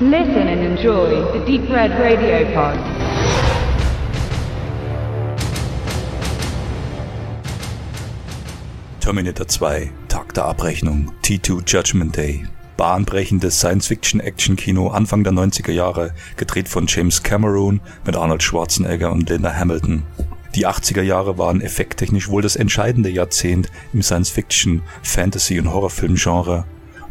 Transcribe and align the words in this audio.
Listen 0.00 0.48
and 0.48 0.60
enjoy 0.60 1.22
the 1.32 1.38
Deep 1.46 1.70
Red 1.70 1.92
Radio 2.00 2.52
Pod. 2.52 2.76
Terminator 8.98 9.46
2, 9.46 9.92
Tag 10.08 10.34
der 10.34 10.46
Abrechnung, 10.46 11.12
T2 11.22 11.62
Judgment 11.64 12.16
Day. 12.16 12.44
Bahnbrechendes 12.76 13.60
Science-Fiction-Action-Kino 13.60 14.88
Anfang 14.88 15.22
der 15.22 15.32
90er 15.32 15.70
Jahre, 15.70 16.12
gedreht 16.36 16.68
von 16.68 16.86
James 16.88 17.22
Cameron 17.22 17.80
mit 18.04 18.16
Arnold 18.16 18.42
Schwarzenegger 18.42 19.12
und 19.12 19.30
Linda 19.30 19.54
Hamilton. 19.54 20.02
Die 20.56 20.66
80er 20.66 21.02
Jahre 21.02 21.38
waren 21.38 21.60
effekttechnisch 21.60 22.28
wohl 22.28 22.42
das 22.42 22.56
entscheidende 22.56 23.10
Jahrzehnt 23.10 23.70
im 23.92 24.02
Science-Fiction, 24.02 24.82
Fantasy- 25.04 25.60
und 25.60 25.72
Horrorfilm-Genre 25.72 26.64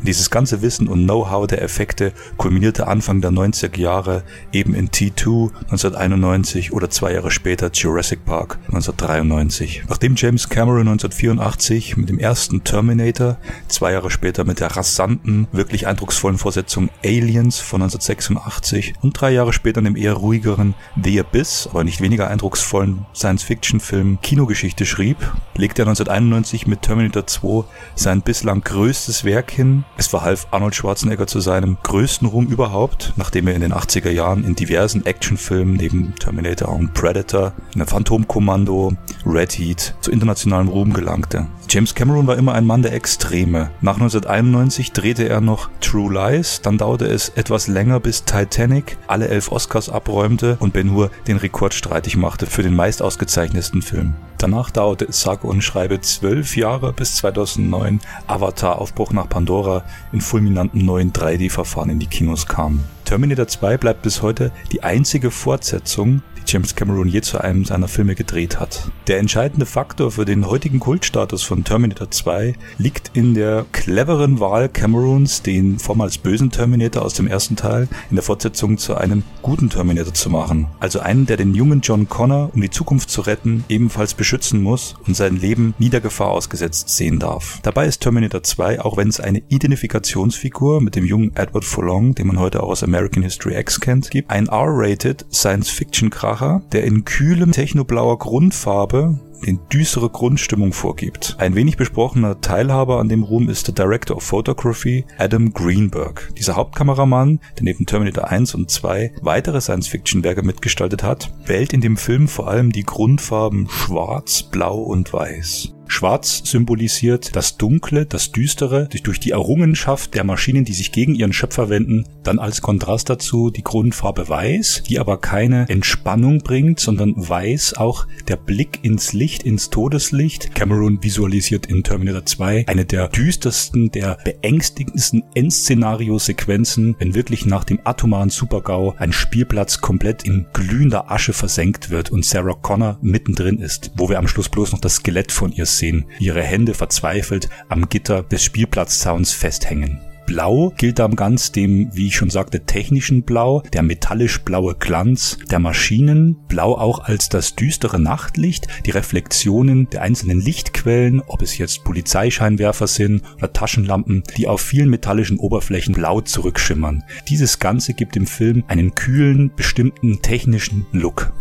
dieses 0.04 0.30
ganze 0.30 0.62
Wissen 0.62 0.88
und 0.88 1.04
Know-how 1.04 1.48
der 1.48 1.62
Effekte 1.62 2.14
kulminierte 2.38 2.88
Anfang 2.88 3.22
der 3.22 3.32
90er 3.32 3.80
Jahre 3.80 4.24
eben 4.52 4.74
in 4.74 4.90
T2 4.90 5.52
1991 5.72 6.74
oder 6.74 6.90
zwei 6.90 7.14
Jahre 7.14 7.32
später 7.32 7.72
Jurassic 7.72 8.26
Park 8.26 8.60
1993. 8.68 9.84
Nachdem 9.90 10.16
James 10.16 10.50
Cameron 10.50 10.88
1984 10.88 11.98
mit 11.98 12.10
dem 12.10 12.20
ersten 12.20 12.64
Terminator, 12.64 13.38
zwei 13.68 13.94
Jahre 13.94 14.12
später 14.12 14.44
mit 14.44 14.60
der 14.60 14.76
rasanten, 14.76 15.48
wirklich 15.52 15.88
eindrucksvollen 15.88 16.38
Vorsetzung 16.38 16.90
Aliens 17.04 17.60
von 17.60 17.82
1986 17.82 18.94
und 19.02 19.20
drei 19.20 19.32
Jahre 19.32 19.54
später 19.54 19.80
in 19.80 19.86
dem 19.86 19.96
eher 19.96 20.14
ruhigeren 20.14 20.76
The 21.02 21.20
Abyss, 21.20 21.68
aber 21.70 21.84
nicht 21.84 22.02
weniger 22.02 22.28
eindrucksvollen 22.28 23.06
Science-Fiction-Film 23.16 24.20
Kinogeschichte 24.22 24.86
schrieb, 24.86 25.18
legte 25.56 25.84
er 25.84 25.88
1991 25.88 26.68
mit 26.68 26.82
Terminator 26.82 27.28
2 27.28 27.66
sein 27.96 28.22
bislang 28.22 28.62
größtes 28.62 29.24
Werk 29.26 29.52
hin, 29.52 29.86
es 29.98 30.08
verhalf 30.08 30.48
Arnold 30.52 30.76
Schwarzenegger 30.76 31.28
zu 31.28 31.40
seinem 31.40 31.78
größten 31.84 32.28
Ruhm 32.28 32.48
überhaupt, 32.48 33.14
nachdem 33.16 33.48
er 33.48 33.56
in 33.56 33.62
den 33.62 33.74
80er 33.74 34.10
Jahren 34.10 34.44
in 34.44 34.56
diversen 34.56 35.06
Actionfilmen 35.06 35.76
neben 35.76 36.16
Terminator 36.16 36.70
und 36.70 36.94
Predator, 36.94 37.54
in 37.76 37.86
Phantomkommando, 37.86 38.94
Red 39.26 39.54
Heat 39.54 39.96
zu 40.02 40.12
internationalem 40.12 40.68
Ruhm 40.68 40.94
gelangte. 40.94 41.48
James 41.70 41.96
Cameron 41.96 42.28
war 42.28 42.38
immer 42.38 42.54
ein 42.54 42.66
Mann 42.66 42.84
der 42.84 42.94
Extreme. 42.94 43.72
Nach 43.82 43.96
1991 43.96 44.92
drehte 44.92 45.28
er 45.28 45.42
noch 45.42 45.70
True 45.82 46.14
Lies, 46.14 46.62
dann 46.62 46.78
dauerte 46.78 47.06
es 47.06 47.30
etwas 47.30 47.68
länger 47.68 48.00
bis 48.00 48.26
Titanic 48.26 48.98
alle 49.08 49.28
elf 49.28 49.52
Oscars 49.52 49.90
abräumte 49.90 50.58
und 50.60 50.74
Ben 50.74 50.92
Hur 50.92 51.10
den 51.28 51.38
Rekord 51.38 51.74
streitig 51.74 52.16
machte 52.16 52.46
für 52.46 52.64
den 52.64 52.76
meist 52.76 53.02
ausgezeichnetsten 53.02 53.82
Film. 53.82 54.14
Danach 54.38 54.72
dauerte 54.72 55.06
es 55.06 55.22
sage 55.22 55.48
und 55.48 55.62
schreibe 55.62 56.02
zwölf 56.02 56.58
Jahre 56.58 56.92
bis 56.92 57.16
2009 57.16 58.02
Avatar 58.28 58.80
Aufbruch 58.80 59.14
nach 59.14 59.30
Pandora 59.30 59.84
in 60.12 60.22
fulminanten 60.22 60.84
neuen 60.86 61.14
3D-Verfahren 61.14 61.90
in 61.90 62.00
die 62.00 62.08
Kinos 62.08 62.46
kam. 62.46 62.84
Terminator 63.06 63.48
2 63.48 63.78
bleibt 63.78 64.02
bis 64.02 64.22
heute 64.22 64.52
die 64.72 64.84
einzige 64.84 65.32
Fortsetzung 65.32 66.22
James 66.48 66.76
Cameron 66.76 67.08
je 67.08 67.22
zu 67.22 67.40
einem 67.40 67.66
seiner 67.66 67.88
Filme 67.88 68.16
gedreht 68.16 68.60
hat. 68.60 68.92
Der 69.08 69.20
entscheidende 69.20 69.66
Faktor 69.66 70.12
für 70.12 70.26
den 70.26 70.48
heutigen 70.48 70.80
Kultstatus 70.80 71.44
von 71.44 71.64
Terminator 71.64 72.12
2 72.12 72.56
liegt 72.78 73.12
in 73.16 73.34
der 73.34 73.66
cleveren 73.72 74.40
Wahl 74.40 74.70
Camerons, 74.70 75.42
den 75.42 75.80
vormals 75.80 76.18
bösen 76.18 76.52
Terminator 76.52 77.04
aus 77.04 77.14
dem 77.14 77.28
ersten 77.28 77.56
Teil 77.56 77.88
in 78.10 78.16
der 78.16 78.24
Fortsetzung 78.24 78.78
zu 78.78 78.96
einem 78.96 79.24
guten 79.42 79.70
Terminator 79.70 80.14
zu 80.14 80.30
machen. 80.30 80.68
Also 80.80 81.00
einen, 81.00 81.26
der 81.26 81.38
den 81.38 81.56
jungen 81.56 81.82
John 81.82 82.10
Connor, 82.10 82.52
um 82.54 82.62
die 82.62 82.70
Zukunft 82.70 83.10
zu 83.10 83.22
retten, 83.22 83.64
ebenfalls 83.70 84.14
beschützen 84.14 84.62
muss 84.62 84.96
und 85.08 85.16
sein 85.16 85.38
Leben 85.38 85.74
nie 85.80 85.90
der 85.90 86.02
Gefahr 86.02 86.32
ausgesetzt 86.32 86.90
sehen 86.90 87.20
darf. 87.20 87.60
Dabei 87.64 87.88
ist 87.88 88.02
Terminator 88.02 88.44
2, 88.44 88.82
auch 88.82 88.98
wenn 88.98 89.08
es 89.08 89.20
eine 89.20 89.42
Identifikationsfigur 89.50 90.82
mit 90.82 90.96
dem 90.96 91.06
jungen 91.06 91.36
Edward 91.36 91.66
Furlong, 91.66 92.16
den 92.16 92.28
man 92.28 92.40
heute 92.40 92.62
auch 92.62 92.70
aus 92.70 92.84
American 92.84 93.24
History 93.24 93.56
X 93.58 93.80
kennt, 93.80 94.12
gibt, 94.12 94.30
ein 94.30 94.48
R-rated 94.48 95.26
Science-Fiction-Kracher 95.32 96.33
Kracher, 96.34 96.64
der 96.72 96.84
in 96.84 97.06
kühlem 97.06 97.52
technoblauer 97.52 98.18
Grundfarbe 98.18 99.20
den 99.46 99.60
düstere 99.72 100.10
Grundstimmung 100.10 100.74
vorgibt. 100.74 101.36
Ein 101.38 101.54
wenig 101.54 101.78
besprochener 101.78 102.42
Teilhaber 102.42 103.00
an 103.00 103.08
dem 103.08 103.22
Ruhm 103.22 103.50
ist 103.50 103.68
der 103.68 103.76
Director 103.76 104.18
of 104.18 104.24
Photography 104.24 105.06
Adam 105.20 105.54
Greenberg. 105.54 106.32
Dieser 106.36 106.56
Hauptkameramann, 106.56 107.40
der 107.58 107.66
neben 107.66 107.86
Terminator 107.86 108.30
1 108.30 108.56
und 108.56 108.72
2 108.72 109.14
weitere 109.22 109.62
Science-Fiction-Werke 109.62 110.42
mitgestaltet 110.42 111.04
hat, 111.04 111.32
wählt 111.46 111.72
in 111.72 111.82
dem 111.82 111.98
Film 111.98 112.28
vor 112.28 112.48
allem 112.48 112.72
die 112.72 112.84
Grundfarben 112.84 113.68
schwarz, 113.70 114.42
blau 114.42 114.80
und 114.80 115.14
weiß. 115.14 115.73
Schwarz 115.88 116.42
symbolisiert 116.46 117.36
das 117.36 117.58
Dunkle, 117.58 118.06
das 118.06 118.32
Düstere, 118.32 118.90
durch 119.04 119.20
die 119.20 119.32
Errungenschaft 119.32 120.14
der 120.16 120.24
Maschinen, 120.24 120.66
die 120.66 120.74
sich 120.74 120.92
gegen 120.92 121.16
ihren 121.16 121.34
Schöpfer 121.34 121.70
wenden, 121.70 122.06
dann 122.24 122.40
als 122.40 122.62
Kontrast 122.62 123.10
dazu 123.10 123.50
die 123.52 123.64
Grundfarbe 123.64 124.30
Weiß, 124.30 124.84
die 124.88 125.00
aber 125.00 125.18
keine 125.20 125.68
Entspannung 125.70 126.40
bringt, 126.40 126.80
sondern 126.80 127.14
Weiß 127.16 127.76
auch 127.76 128.08
der 128.28 128.38
Blick 128.38 128.80
ins 128.84 129.14
Licht, 129.14 129.44
ins 129.44 129.70
Todeslicht. 129.70 130.56
Cameron 130.56 131.04
visualisiert 131.04 131.66
in 131.66 131.84
Terminator 131.84 132.26
2 132.26 132.68
eine 132.68 132.86
der 132.86 133.10
düstersten, 133.10 133.92
der 133.92 134.18
beängstigendsten 134.24 135.24
Endszenario-Sequenzen, 135.36 136.96
wenn 137.00 137.16
wirklich 137.16 137.46
nach 137.46 137.64
dem 137.64 137.80
atomaren 137.84 138.30
Supergau 138.30 138.96
ein 138.98 139.12
Spielplatz 139.12 139.82
komplett 139.82 140.24
in 140.24 140.46
glühender 140.54 141.12
Asche 141.12 141.34
versenkt 141.34 141.90
wird 141.90 142.12
und 142.12 142.26
Sarah 142.26 142.54
Connor 142.54 142.98
mittendrin 143.02 143.60
ist, 143.60 143.92
wo 143.96 144.10
wir 144.10 144.20
am 144.20 144.28
Schluss 144.28 144.50
bloß 144.50 144.72
noch 144.72 144.80
das 144.80 144.96
Skelett 144.96 145.32
von 145.32 145.52
ihr 145.52 145.66
sehen 145.78 145.94
sehen 145.94 146.06
ihre 146.20 146.42
Hände 146.42 146.74
verzweifelt 146.74 147.50
am 147.70 147.90
Gitter 147.90 148.24
des 148.24 148.44
Spielplatzzauns 148.44 149.34
festhängen. 149.34 150.00
Blau 150.26 150.74
gilt 150.78 151.00
dann 151.00 151.18
ganz 151.18 151.52
dem, 151.52 151.90
wie 151.94 152.08
ich 152.08 152.16
schon 152.16 152.30
sagte, 152.30 152.66
technischen 152.66 153.24
Blau, 153.24 153.62
der 153.74 153.84
metallisch 153.84 154.42
blaue 154.44 154.74
Glanz 154.74 155.38
der 155.52 155.60
Maschinen, 155.60 156.38
Blau 156.48 156.78
auch 156.78 157.00
als 157.00 157.28
das 157.28 157.56
düstere 157.56 158.00
Nachtlicht, 158.00 158.68
die 158.86 158.92
Reflexionen 158.92 159.90
der 159.90 160.02
einzelnen 160.02 160.40
Lichtquellen, 160.40 161.22
ob 161.28 161.42
es 161.42 161.58
jetzt 161.58 161.84
Polizeischeinwerfer 161.84 162.88
sind 162.88 163.22
oder 163.36 163.52
Taschenlampen, 163.52 164.24
die 164.38 164.48
auf 164.48 164.62
vielen 164.62 164.90
metallischen 164.90 165.40
Oberflächen 165.40 165.94
blau 165.94 166.22
zurückschimmern. 166.22 167.04
Dieses 167.28 167.60
Ganze 167.60 167.94
gibt 167.94 168.16
dem 168.16 168.26
Film 168.26 168.64
einen 168.70 168.96
kühlen, 168.96 169.52
bestimmten 169.54 170.22
technischen 170.22 170.86
Look. 170.94 171.34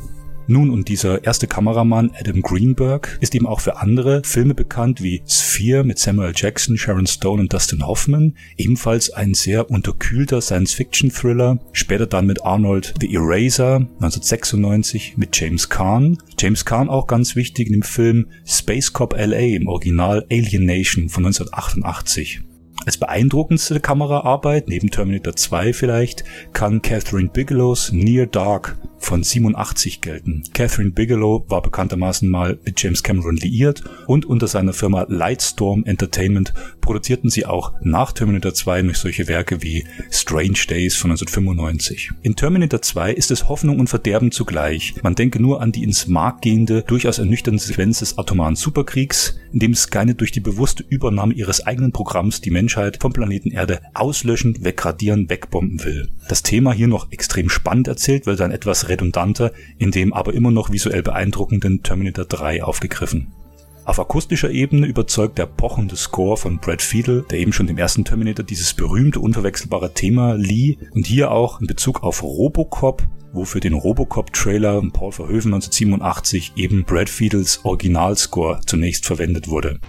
Nun, 0.48 0.70
und 0.70 0.88
dieser 0.88 1.25
erste 1.25 1.47
Kameramann, 1.47 2.10
Adam 2.19 2.42
Greenberg, 2.42 3.16
ist 3.20 3.34
eben 3.34 3.47
auch 3.47 3.60
für 3.60 3.76
andere 3.76 4.22
Filme 4.25 4.54
bekannt 4.54 5.03
wie 5.03 5.22
Sphere 5.26 5.84
mit 5.84 5.98
Samuel 5.98 6.32
Jackson, 6.34 6.76
Sharon 6.76 7.06
Stone 7.06 7.42
und 7.42 7.53
Dustin 7.53 7.86
Hoffman, 7.86 8.34
ebenfalls 8.56 9.10
ein 9.10 9.34
sehr 9.34 9.70
unterkühlter 9.70 10.41
Science-Fiction-Thriller, 10.41 11.60
später 11.72 12.06
dann 12.06 12.26
mit 12.26 12.44
Arnold 12.44 12.94
The 13.00 13.14
Eraser 13.14 13.76
1996 13.76 15.16
mit 15.16 15.38
James 15.38 15.69
Caan. 15.69 16.19
James 16.38 16.64
Caan 16.64 16.88
auch 16.88 17.06
ganz 17.06 17.36
wichtig 17.36 17.69
in 17.69 17.74
dem 17.74 17.82
Film 17.82 18.26
Space 18.44 18.92
Cop 18.92 19.14
LA 19.16 19.56
im 19.56 19.69
Original 19.69 20.26
Alien 20.30 20.64
Nation 20.64 21.09
von 21.09 21.24
1988. 21.24 22.41
Als 22.84 22.98
beeindruckendste 22.98 23.78
Kameraarbeit, 23.78 24.66
neben 24.66 24.91
Terminator 24.91 25.36
2 25.36 25.72
vielleicht, 25.72 26.24
kann 26.53 26.82
Catherine 26.82 27.28
Bigelows 27.28 27.92
Near 27.92 28.26
Dark 28.26 28.76
von 29.04 29.22
87 29.22 30.00
gelten. 30.00 30.44
Catherine 30.54 30.90
Bigelow 30.90 31.44
war 31.48 31.62
bekanntermaßen 31.62 32.28
mal 32.28 32.58
mit 32.64 32.82
James 32.82 33.02
Cameron 33.02 33.36
liiert 33.36 33.82
und 34.06 34.24
unter 34.24 34.46
seiner 34.46 34.72
Firma 34.72 35.06
Lightstorm 35.08 35.84
Entertainment 35.84 36.54
produzierten 36.80 37.30
sie 37.30 37.46
auch 37.46 37.72
nach 37.82 38.12
Terminator 38.12 38.54
2 38.54 38.82
noch 38.82 38.94
solche 38.94 39.28
Werke 39.28 39.62
wie 39.62 39.84
Strange 40.10 40.58
Days 40.68 40.96
von 40.96 41.10
1995. 41.10 42.10
In 42.22 42.36
Terminator 42.36 42.82
2 42.82 43.12
ist 43.12 43.30
es 43.30 43.48
Hoffnung 43.48 43.78
und 43.78 43.88
Verderben 43.88 44.30
zugleich. 44.30 44.94
Man 45.02 45.14
denke 45.14 45.41
nur 45.41 45.60
an 45.60 45.72
die 45.72 45.82
ins 45.82 46.06
Mark 46.06 46.42
gehende, 46.42 46.82
durchaus 46.82 47.18
ernüchternde 47.18 47.62
Sequenz 47.62 48.00
des 48.00 48.18
atomaren 48.18 48.56
Superkriegs, 48.56 49.38
in 49.52 49.58
dem 49.58 49.74
Skynet 49.74 50.20
durch 50.20 50.32
die 50.32 50.41
bewusste 50.41 50.84
Übernahme 50.88 51.34
ihres 51.34 51.66
eigenen 51.66 51.92
Programms 51.92 52.41
die 52.41 52.50
Menschheit 52.50 52.98
vom 53.00 53.12
Planeten 53.12 53.50
Erde 53.50 53.80
auslöschen, 53.94 54.65
wegradieren, 54.65 55.28
wegbomben 55.28 55.84
will. 55.84 56.09
Das 56.28 56.42
Thema 56.42 56.72
hier 56.72 56.88
noch 56.88 57.10
extrem 57.12 57.48
spannend 57.48 57.88
erzählt, 57.88 58.27
wird 58.27 58.41
dann 58.41 58.50
etwas 58.50 58.88
redundanter, 58.92 59.53
in 59.78 59.91
dem 59.91 60.12
aber 60.12 60.34
immer 60.34 60.50
noch 60.50 60.71
visuell 60.71 61.03
beeindruckenden 61.03 61.83
Terminator 61.83 62.24
3 62.24 62.62
aufgegriffen. 62.62 63.33
Auf 63.84 63.98
akustischer 63.98 64.50
Ebene 64.50 64.86
überzeugt 64.86 65.39
der 65.39 65.47
pochende 65.47 65.97
Score 65.97 66.36
von 66.36 66.59
Brad 66.59 66.83
Fiedel, 66.83 67.24
der 67.28 67.41
eben 67.41 67.53
schon 67.53 67.66
dem 67.66 67.78
ersten 67.78 68.04
Terminator 68.04 68.44
dieses 68.44 68.74
berühmte, 68.74 69.18
unverwechselbare 69.18 69.92
Thema 69.92 70.34
lieh 70.34 70.78
und 70.92 71.06
hier 71.06 71.33
auch 71.33 71.60
in 71.60 71.66
Bezug 71.66 72.04
auf 72.04 72.22
Robocop, 72.22 73.03
wo 73.33 73.44
für 73.44 73.59
den 73.59 73.72
Robocop-Trailer 73.72 74.80
Paul 74.92 75.10
Verhoeven 75.10 75.54
1987 75.54 76.53
eben 76.54 76.84
Brad 76.84 77.09
Fiedels 77.09 77.65
Originalscore 77.65 78.60
zunächst 78.66 79.04
verwendet 79.04 79.48
wurde. 79.48 79.80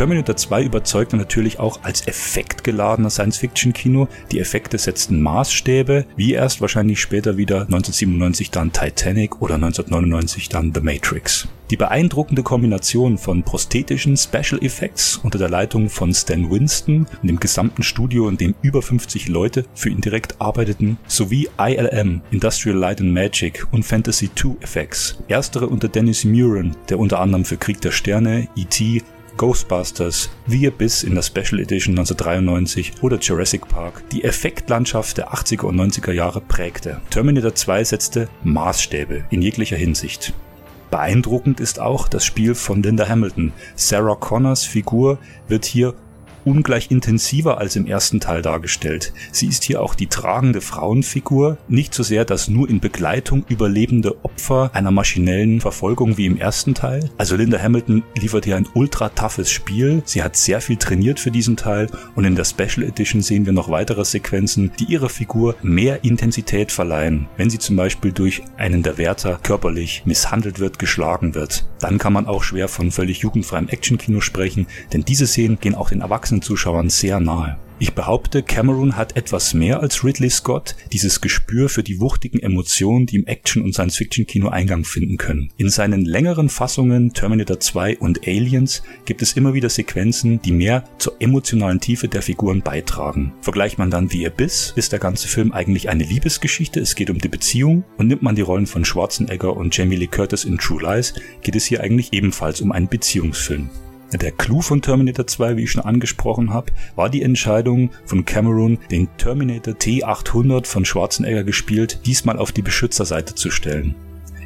Terminator 0.00 0.34
2 0.34 0.62
überzeugte 0.62 1.18
natürlich 1.18 1.58
auch 1.58 1.80
als 1.82 2.06
effektgeladener 2.06 3.10
Science-Fiction-Kino. 3.10 4.08
Die 4.32 4.40
Effekte 4.40 4.78
setzten 4.78 5.20
Maßstäbe, 5.20 6.06
wie 6.16 6.32
erst 6.32 6.62
wahrscheinlich 6.62 7.02
später 7.02 7.36
wieder 7.36 7.64
1997 7.64 8.50
dann 8.50 8.72
Titanic 8.72 9.42
oder 9.42 9.56
1999 9.56 10.48
dann 10.48 10.72
The 10.74 10.80
Matrix. 10.80 11.48
Die 11.70 11.76
beeindruckende 11.76 12.42
Kombination 12.42 13.18
von 13.18 13.42
prosthetischen 13.42 14.16
Special 14.16 14.62
Effects 14.62 15.20
unter 15.22 15.36
der 15.36 15.50
Leitung 15.50 15.90
von 15.90 16.14
Stan 16.14 16.50
Winston 16.50 17.06
und 17.20 17.28
dem 17.28 17.38
gesamten 17.38 17.82
Studio, 17.82 18.26
in 18.30 18.38
dem 18.38 18.54
über 18.62 18.80
50 18.80 19.28
Leute 19.28 19.66
für 19.74 19.90
ihn 19.90 20.00
direkt 20.00 20.40
arbeiteten, 20.40 20.96
sowie 21.08 21.50
ILM, 21.58 22.22
Industrial 22.30 22.74
Light 22.74 23.02
and 23.02 23.12
Magic 23.12 23.66
und 23.70 23.84
Fantasy 23.84 24.30
2 24.34 24.62
Effects. 24.62 25.18
Erstere 25.28 25.66
unter 25.66 25.88
Dennis 25.88 26.24
Muren, 26.24 26.74
der 26.88 26.98
unter 26.98 27.20
anderem 27.20 27.44
für 27.44 27.58
Krieg 27.58 27.82
der 27.82 27.92
Sterne, 27.92 28.48
E.T., 28.56 29.02
Ghostbusters, 29.36 30.30
The 30.46 30.68
Abyss 30.68 31.02
in 31.02 31.14
der 31.14 31.22
Special 31.22 31.60
Edition 31.60 31.98
1993 31.98 33.02
oder 33.02 33.18
Jurassic 33.18 33.68
Park 33.68 34.02
die 34.10 34.24
Effektlandschaft 34.24 35.18
der 35.18 35.32
80er 35.32 35.66
und 35.66 35.76
90er 35.80 36.12
Jahre 36.12 36.40
prägte. 36.40 37.00
Terminator 37.10 37.54
2 37.54 37.84
setzte 37.84 38.28
Maßstäbe 38.44 39.24
in 39.30 39.42
jeglicher 39.42 39.76
Hinsicht. 39.76 40.34
Beeindruckend 40.90 41.60
ist 41.60 41.78
auch 41.78 42.08
das 42.08 42.24
Spiel 42.24 42.54
von 42.54 42.82
Linda 42.82 43.08
Hamilton. 43.08 43.52
Sarah 43.76 44.16
Connors 44.16 44.64
Figur 44.64 45.18
wird 45.46 45.64
hier 45.64 45.94
ungleich 46.44 46.90
intensiver 46.90 47.58
als 47.58 47.76
im 47.76 47.86
ersten 47.86 48.20
Teil 48.20 48.42
dargestellt. 48.42 49.12
Sie 49.32 49.46
ist 49.46 49.64
hier 49.64 49.82
auch 49.82 49.94
die 49.94 50.06
tragende 50.06 50.60
Frauenfigur, 50.60 51.58
nicht 51.68 51.94
so 51.94 52.02
sehr 52.02 52.24
das 52.24 52.48
nur 52.48 52.68
in 52.68 52.80
Begleitung 52.80 53.44
überlebende 53.48 54.24
Opfer 54.24 54.70
einer 54.74 54.90
maschinellen 54.90 55.60
Verfolgung 55.60 56.16
wie 56.16 56.26
im 56.26 56.38
ersten 56.38 56.74
Teil. 56.74 57.10
Also 57.18 57.36
Linda 57.36 57.58
Hamilton 57.58 58.02
liefert 58.16 58.44
hier 58.44 58.56
ein 58.56 58.68
ultra 58.74 59.08
toughes 59.08 59.50
Spiel. 59.50 60.02
Sie 60.04 60.22
hat 60.22 60.36
sehr 60.36 60.60
viel 60.60 60.76
trainiert 60.76 61.20
für 61.20 61.30
diesen 61.30 61.56
Teil 61.56 61.88
und 62.14 62.24
in 62.24 62.36
der 62.36 62.44
Special 62.44 62.82
Edition 62.86 63.22
sehen 63.22 63.46
wir 63.46 63.52
noch 63.52 63.70
weitere 63.70 64.04
Sequenzen, 64.04 64.72
die 64.78 64.84
ihrer 64.84 65.08
Figur 65.08 65.56
mehr 65.62 66.04
Intensität 66.04 66.72
verleihen. 66.72 67.28
Wenn 67.36 67.50
sie 67.50 67.58
zum 67.58 67.76
Beispiel 67.76 68.12
durch 68.12 68.42
einen 68.56 68.82
der 68.82 68.98
Wärter 68.98 69.38
körperlich 69.42 70.02
misshandelt 70.04 70.58
wird, 70.58 70.78
geschlagen 70.78 71.34
wird, 71.34 71.64
dann 71.80 71.98
kann 71.98 72.12
man 72.12 72.26
auch 72.26 72.42
schwer 72.42 72.68
von 72.68 72.90
völlig 72.90 73.18
jugendfreiem 73.18 73.68
Actionkino 73.68 74.20
sprechen, 74.20 74.66
denn 74.92 75.04
diese 75.04 75.26
Szenen 75.26 75.58
gehen 75.58 75.74
auch 75.74 75.90
den 75.90 76.02
Erwachsenen 76.02 76.42
Zuschauern 76.42 76.90
sehr 76.90 77.20
nahe. 77.20 77.58
Ich 77.82 77.94
behaupte, 77.94 78.42
Cameron 78.42 78.94
hat 78.94 79.16
etwas 79.16 79.54
mehr 79.54 79.80
als 79.80 80.04
Ridley 80.04 80.28
Scott 80.28 80.76
dieses 80.92 81.22
Gespür 81.22 81.70
für 81.70 81.82
die 81.82 81.98
wuchtigen 81.98 82.38
Emotionen, 82.38 83.06
die 83.06 83.16
im 83.16 83.26
Action- 83.26 83.62
und 83.62 83.72
Science-Fiction-Kino 83.72 84.50
Eingang 84.50 84.84
finden 84.84 85.16
können. 85.16 85.50
In 85.56 85.70
seinen 85.70 86.04
längeren 86.04 86.50
Fassungen 86.50 87.14
Terminator 87.14 87.58
2 87.58 87.96
und 87.96 88.28
Aliens 88.28 88.82
gibt 89.06 89.22
es 89.22 89.32
immer 89.32 89.54
wieder 89.54 89.70
Sequenzen, 89.70 90.42
die 90.42 90.52
mehr 90.52 90.84
zur 90.98 91.14
emotionalen 91.20 91.80
Tiefe 91.80 92.06
der 92.06 92.20
Figuren 92.20 92.60
beitragen. 92.60 93.32
Vergleicht 93.40 93.78
man 93.78 93.90
dann 93.90 94.10
The 94.10 94.26
Abyss, 94.26 94.74
ist 94.76 94.92
der 94.92 94.98
ganze 94.98 95.26
Film 95.26 95.50
eigentlich 95.50 95.88
eine 95.88 96.04
Liebesgeschichte, 96.04 96.80
es 96.80 96.94
geht 96.94 97.08
um 97.08 97.16
die 97.16 97.28
Beziehung 97.28 97.84
und 97.96 98.08
nimmt 98.08 98.20
man 98.20 98.34
die 98.36 98.42
Rollen 98.42 98.66
von 98.66 98.84
Schwarzenegger 98.84 99.56
und 99.56 99.74
Jamie 99.74 99.96
Lee 99.96 100.06
Curtis 100.06 100.44
in 100.44 100.58
True 100.58 100.82
Lies, 100.82 101.14
geht 101.40 101.56
es 101.56 101.64
hier 101.64 101.80
eigentlich 101.80 102.12
ebenfalls 102.12 102.60
um 102.60 102.72
einen 102.72 102.88
Beziehungsfilm. 102.88 103.70
Der 104.12 104.32
Clou 104.32 104.60
von 104.60 104.82
Terminator 104.82 105.26
2, 105.26 105.56
wie 105.56 105.64
ich 105.64 105.70
schon 105.70 105.84
angesprochen 105.84 106.52
habe, 106.52 106.72
war 106.96 107.08
die 107.08 107.22
Entscheidung 107.22 107.90
von 108.04 108.24
Cameron, 108.24 108.78
den 108.90 109.08
Terminator 109.18 109.74
T800 109.74 110.66
von 110.66 110.84
Schwarzenegger 110.84 111.44
gespielt, 111.44 112.00
diesmal 112.06 112.38
auf 112.38 112.50
die 112.50 112.62
Beschützerseite 112.62 113.36
zu 113.36 113.50
stellen. 113.50 113.94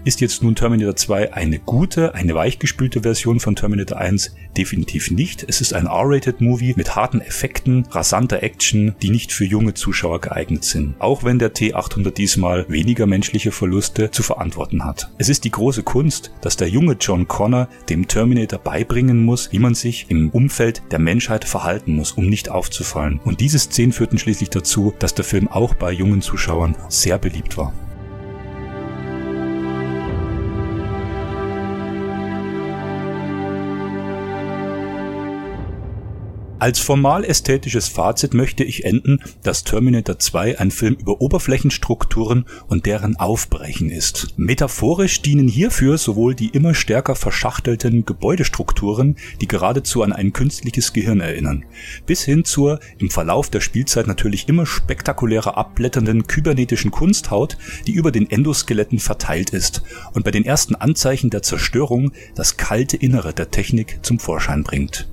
Ist 0.06 0.20
jetzt 0.20 0.42
nun 0.42 0.54
Terminator 0.54 0.94
2 0.94 1.32
eine 1.32 1.58
gute, 1.58 2.14
eine 2.14 2.34
weichgespülte 2.34 3.00
Version 3.00 3.40
von 3.40 3.56
Terminator 3.56 3.96
1? 3.96 4.34
Definitiv 4.54 5.10
nicht. 5.10 5.46
Es 5.48 5.62
ist 5.62 5.72
ein 5.72 5.86
R-Rated-Movie 5.86 6.74
mit 6.76 6.94
harten 6.94 7.22
Effekten, 7.22 7.86
rasanter 7.90 8.42
Action, 8.42 8.94
die 9.00 9.08
nicht 9.08 9.32
für 9.32 9.46
junge 9.46 9.72
Zuschauer 9.72 10.20
geeignet 10.20 10.64
sind. 10.64 10.94
Auch 10.98 11.24
wenn 11.24 11.38
der 11.38 11.54
T800 11.54 12.10
diesmal 12.10 12.66
weniger 12.68 13.06
menschliche 13.06 13.50
Verluste 13.50 14.10
zu 14.10 14.22
verantworten 14.22 14.84
hat. 14.84 15.10
Es 15.16 15.30
ist 15.30 15.44
die 15.44 15.50
große 15.50 15.82
Kunst, 15.84 16.32
dass 16.42 16.58
der 16.58 16.68
junge 16.68 16.98
John 17.00 17.26
Connor 17.26 17.68
dem 17.88 18.06
Terminator 18.06 18.58
beibringen 18.58 19.24
muss, 19.24 19.52
wie 19.52 19.58
man 19.58 19.74
sich 19.74 20.10
im 20.10 20.28
Umfeld 20.28 20.82
der 20.90 20.98
Menschheit 20.98 21.46
verhalten 21.46 21.96
muss, 21.96 22.12
um 22.12 22.26
nicht 22.26 22.50
aufzufallen. 22.50 23.20
Und 23.24 23.40
diese 23.40 23.58
Szenen 23.58 23.92
führten 23.92 24.18
schließlich 24.18 24.50
dazu, 24.50 24.92
dass 24.98 25.14
der 25.14 25.24
Film 25.24 25.48
auch 25.48 25.72
bei 25.72 25.92
jungen 25.92 26.20
Zuschauern 26.20 26.76
sehr 26.90 27.16
beliebt 27.16 27.56
war. 27.56 27.72
Als 36.64 36.78
formal 36.78 37.26
ästhetisches 37.26 37.88
Fazit 37.88 38.32
möchte 38.32 38.64
ich 38.64 38.86
enden, 38.86 39.20
dass 39.42 39.64
Terminator 39.64 40.18
2 40.18 40.60
ein 40.60 40.70
Film 40.70 40.94
über 40.94 41.20
Oberflächenstrukturen 41.20 42.46
und 42.68 42.86
deren 42.86 43.16
Aufbrechen 43.16 43.90
ist. 43.90 44.32
Metaphorisch 44.38 45.20
dienen 45.20 45.46
hierfür 45.46 45.98
sowohl 45.98 46.34
die 46.34 46.48
immer 46.48 46.72
stärker 46.72 47.16
verschachtelten 47.16 48.06
Gebäudestrukturen, 48.06 49.16
die 49.42 49.46
geradezu 49.46 50.02
an 50.02 50.14
ein 50.14 50.32
künstliches 50.32 50.94
Gehirn 50.94 51.20
erinnern, 51.20 51.66
bis 52.06 52.22
hin 52.22 52.46
zur 52.46 52.80
im 52.96 53.10
Verlauf 53.10 53.50
der 53.50 53.60
Spielzeit 53.60 54.06
natürlich 54.06 54.48
immer 54.48 54.64
spektakulärer 54.64 55.58
abblätternden 55.58 56.26
kybernetischen 56.26 56.90
Kunsthaut, 56.90 57.58
die 57.86 57.92
über 57.92 58.10
den 58.10 58.30
Endoskeletten 58.30 59.00
verteilt 59.00 59.50
ist 59.50 59.82
und 60.14 60.24
bei 60.24 60.30
den 60.30 60.46
ersten 60.46 60.76
Anzeichen 60.76 61.28
der 61.28 61.42
Zerstörung 61.42 62.12
das 62.34 62.56
kalte 62.56 62.96
Innere 62.96 63.34
der 63.34 63.50
Technik 63.50 63.98
zum 64.00 64.18
Vorschein 64.18 64.62
bringt. 64.62 65.06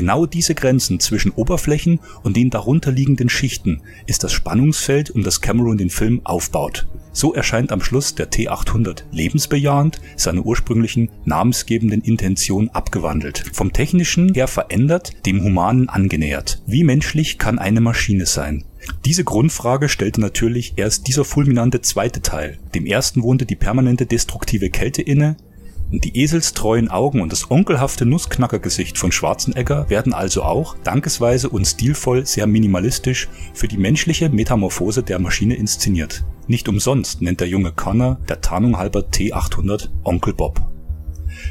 Genau 0.00 0.24
diese 0.24 0.54
Grenzen 0.54 0.98
zwischen 0.98 1.30
Oberflächen 1.30 2.00
und 2.22 2.34
den 2.34 2.48
darunterliegenden 2.48 3.28
Schichten 3.28 3.82
ist 4.06 4.24
das 4.24 4.32
Spannungsfeld, 4.32 5.10
um 5.10 5.22
das 5.22 5.42
Cameron 5.42 5.76
den 5.76 5.90
Film 5.90 6.22
aufbaut. 6.24 6.86
So 7.12 7.34
erscheint 7.34 7.70
am 7.70 7.82
Schluss 7.82 8.14
der 8.14 8.30
T800 8.30 9.02
lebensbejahend, 9.12 10.00
seiner 10.16 10.46
ursprünglichen 10.46 11.10
namensgebenden 11.26 12.00
Intention 12.00 12.70
abgewandelt. 12.70 13.44
Vom 13.52 13.74
technischen 13.74 14.32
her 14.32 14.48
verändert, 14.48 15.12
dem 15.26 15.44
humanen 15.44 15.90
angenähert. 15.90 16.62
Wie 16.66 16.82
menschlich 16.82 17.36
kann 17.36 17.58
eine 17.58 17.82
Maschine 17.82 18.24
sein? 18.24 18.64
Diese 19.04 19.24
Grundfrage 19.24 19.90
stellte 19.90 20.22
natürlich 20.22 20.72
erst 20.76 21.08
dieser 21.08 21.26
fulminante 21.26 21.82
zweite 21.82 22.22
Teil. 22.22 22.58
Dem 22.74 22.86
ersten 22.86 23.22
wohnte 23.22 23.44
die 23.44 23.54
permanente 23.54 24.06
destruktive 24.06 24.70
Kälte 24.70 25.02
inne, 25.02 25.36
die 25.92 26.22
eselstreuen 26.22 26.88
Augen 26.88 27.20
und 27.20 27.32
das 27.32 27.50
onkelhafte 27.50 28.06
Nussknackergesicht 28.06 28.96
von 28.96 29.10
Schwarzenegger 29.10 29.90
werden 29.90 30.14
also 30.14 30.44
auch, 30.44 30.76
dankesweise 30.84 31.48
und 31.48 31.66
stilvoll 31.66 32.26
sehr 32.26 32.46
minimalistisch, 32.46 33.28
für 33.54 33.66
die 33.66 33.76
menschliche 33.76 34.28
Metamorphose 34.28 35.02
der 35.02 35.18
Maschine 35.18 35.56
inszeniert. 35.56 36.24
Nicht 36.46 36.68
umsonst 36.68 37.22
nennt 37.22 37.40
der 37.40 37.48
junge 37.48 37.72
Connor 37.72 38.20
der 38.28 38.40
Tarnung 38.40 38.76
halber 38.78 39.00
T800 39.00 39.88
Onkel 40.04 40.34
Bob. 40.34 40.60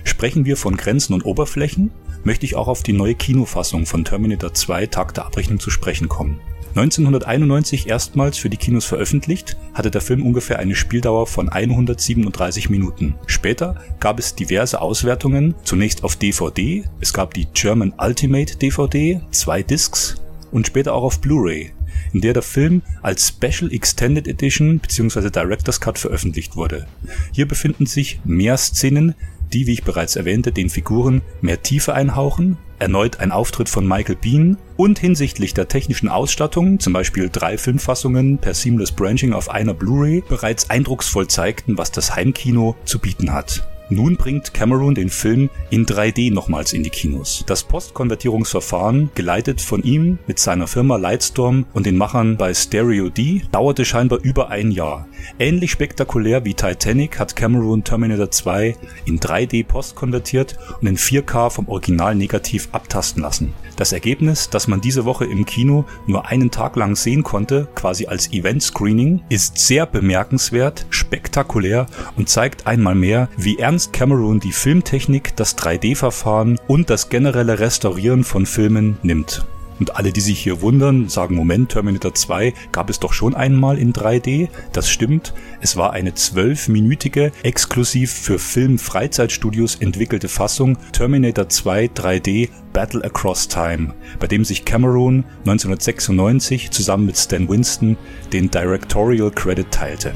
Sprechen 0.03 0.45
wir 0.45 0.55
von 0.55 0.77
Grenzen 0.77 1.13
und 1.13 1.25
Oberflächen, 1.25 1.91
möchte 2.23 2.45
ich 2.45 2.55
auch 2.55 2.67
auf 2.67 2.83
die 2.83 2.93
neue 2.93 3.15
Kinofassung 3.15 3.85
von 3.85 4.05
Terminator 4.05 4.53
2 4.53 4.87
Tag 4.87 5.13
der 5.13 5.25
Abrechnung 5.25 5.59
zu 5.59 5.69
sprechen 5.69 6.07
kommen. 6.07 6.39
1991 6.79 7.87
erstmals 7.87 8.37
für 8.37 8.49
die 8.49 8.55
Kinos 8.55 8.85
veröffentlicht, 8.85 9.57
hatte 9.73 9.91
der 9.91 9.99
Film 9.99 10.25
ungefähr 10.25 10.59
eine 10.59 10.75
Spieldauer 10.75 11.27
von 11.27 11.49
137 11.49 12.69
Minuten. 12.69 13.15
Später 13.25 13.75
gab 13.99 14.17
es 14.17 14.33
diverse 14.33 14.79
Auswertungen, 14.79 15.55
zunächst 15.63 16.05
auf 16.05 16.15
DVD, 16.15 16.85
es 17.01 17.11
gab 17.11 17.33
die 17.33 17.47
German 17.53 17.93
Ultimate 17.97 18.55
DVD, 18.55 19.19
zwei 19.31 19.61
Discs 19.61 20.15
und 20.51 20.67
später 20.67 20.93
auch 20.93 21.03
auf 21.03 21.19
Blu-ray, 21.19 21.73
in 22.13 22.21
der 22.21 22.31
der 22.31 22.43
Film 22.43 22.81
als 23.01 23.27
Special 23.27 23.73
Extended 23.73 24.25
Edition 24.25 24.79
bzw. 24.79 25.29
Director's 25.31 25.81
Cut 25.81 25.99
veröffentlicht 25.99 26.55
wurde. 26.55 26.87
Hier 27.33 27.45
befinden 27.45 27.87
sich 27.87 28.21
mehr 28.23 28.55
Szenen, 28.55 29.15
die, 29.51 29.67
wie 29.67 29.73
ich 29.73 29.83
bereits 29.83 30.15
erwähnte, 30.15 30.53
den 30.53 30.69
Figuren 30.69 31.23
mehr 31.41 31.61
Tiefe 31.61 31.93
einhauchen, 31.93 32.57
erneut 32.79 33.19
ein 33.19 33.31
Auftritt 33.31 33.69
von 33.69 33.87
Michael 33.87 34.15
Bean 34.15 34.57
und 34.77 34.99
hinsichtlich 34.99 35.53
der 35.53 35.67
technischen 35.67 36.09
Ausstattung, 36.09 36.79
zum 36.79 36.93
Beispiel 36.93 37.29
drei 37.31 37.57
Filmfassungen 37.57 38.37
per 38.37 38.53
Seamless 38.53 38.91
Branching 38.91 39.33
auf 39.33 39.49
einer 39.49 39.73
Blu-ray, 39.73 40.23
bereits 40.27 40.69
eindrucksvoll 40.69 41.27
zeigten, 41.27 41.77
was 41.77 41.91
das 41.91 42.15
Heimkino 42.15 42.75
zu 42.85 42.99
bieten 42.99 43.33
hat. 43.33 43.67
Nun 43.91 44.17
bringt 44.17 44.53
Cameron 44.53 44.93
den 44.93 45.09
Film 45.09 45.49
in 45.71 45.87
3D 45.87 46.31
nochmals 46.31 46.73
in 46.73 46.83
die 46.83 46.91
Kinos. 46.91 47.43
Das 47.47 47.63
Postkonvertierungsverfahren, 47.63 49.09
geleitet 49.15 49.61
von 49.61 49.81
ihm 49.81 50.19
mit 50.27 50.37
seiner 50.37 50.67
Firma 50.67 50.97
Lightstorm 50.97 51.65
und 51.73 51.87
den 51.87 51.97
Machern 51.97 52.37
bei 52.37 52.53
Stereo 52.53 53.09
D, 53.09 53.41
dauerte 53.51 53.85
scheinbar 53.85 54.19
über 54.21 54.49
ein 54.49 54.69
Jahr. 54.69 55.07
Ähnlich 55.39 55.71
spektakulär 55.71 56.45
wie 56.45 56.53
Titanic 56.53 57.17
hat 57.17 57.35
Cameron 57.35 57.83
Terminator 57.83 58.29
2 58.29 58.75
in 59.05 59.19
3D 59.19 59.65
postkonvertiert 59.65 60.59
und 60.81 60.87
in 60.87 60.97
4K 60.97 61.49
vom 61.49 61.67
Original 61.67 62.13
negativ 62.13 62.69
abtasten 62.71 63.23
lassen. 63.23 63.53
Das 63.75 63.91
Ergebnis, 63.91 64.51
das 64.51 64.67
man 64.67 64.81
diese 64.81 65.05
Woche 65.05 65.25
im 65.25 65.45
Kino 65.45 65.85
nur 66.05 66.27
einen 66.27 66.51
Tag 66.51 66.75
lang 66.75 66.95
sehen 66.95 67.23
konnte, 67.23 67.67
quasi 67.73 68.05
als 68.05 68.31
Event-Screening, 68.31 69.21
ist 69.29 69.57
sehr 69.57 69.85
bemerkenswert, 69.87 70.85
spektakulär 70.91 71.87
und 72.17 72.29
zeigt 72.29 72.67
einmal 72.67 72.93
mehr, 72.93 73.29
wie 73.37 73.57
ernst 73.57 73.78
Ernst 73.79 73.93
Cameron 73.93 74.41
die 74.41 74.51
Filmtechnik, 74.51 75.37
das 75.37 75.57
3D-Verfahren 75.57 76.59
und 76.67 76.89
das 76.89 77.07
generelle 77.07 77.59
Restaurieren 77.59 78.25
von 78.25 78.45
Filmen 78.45 78.97
nimmt. 79.03 79.45
Und 79.79 79.95
alle, 79.95 80.11
die 80.11 80.19
sich 80.19 80.37
hier 80.37 80.59
wundern, 80.59 81.07
sagen, 81.07 81.33
Moment, 81.35 81.71
Terminator 81.71 82.13
2 82.13 82.53
gab 82.73 82.89
es 82.89 82.99
doch 82.99 83.13
schon 83.13 83.35
einmal 83.35 83.77
in 83.77 83.93
3D. 83.93 84.49
Das 84.73 84.89
stimmt. 84.89 85.33
Es 85.61 85.77
war 85.77 85.93
eine 85.93 86.13
zwölfminütige, 86.13 87.31
exklusiv 87.43 88.11
für 88.11 88.37
Film-Freizeitstudios 88.37 89.75
entwickelte 89.75 90.27
Fassung 90.27 90.77
Terminator 90.91 91.47
2 91.47 91.85
3D 91.85 92.49
Battle 92.73 93.05
Across 93.05 93.47
Time, 93.47 93.93
bei 94.19 94.27
dem 94.27 94.43
sich 94.43 94.65
Cameron 94.65 95.23
1996 95.45 96.71
zusammen 96.71 97.05
mit 97.05 97.17
Stan 97.17 97.47
Winston 97.47 97.95
den 98.33 98.51
Directorial 98.51 99.31
Credit 99.31 99.71
teilte. 99.71 100.11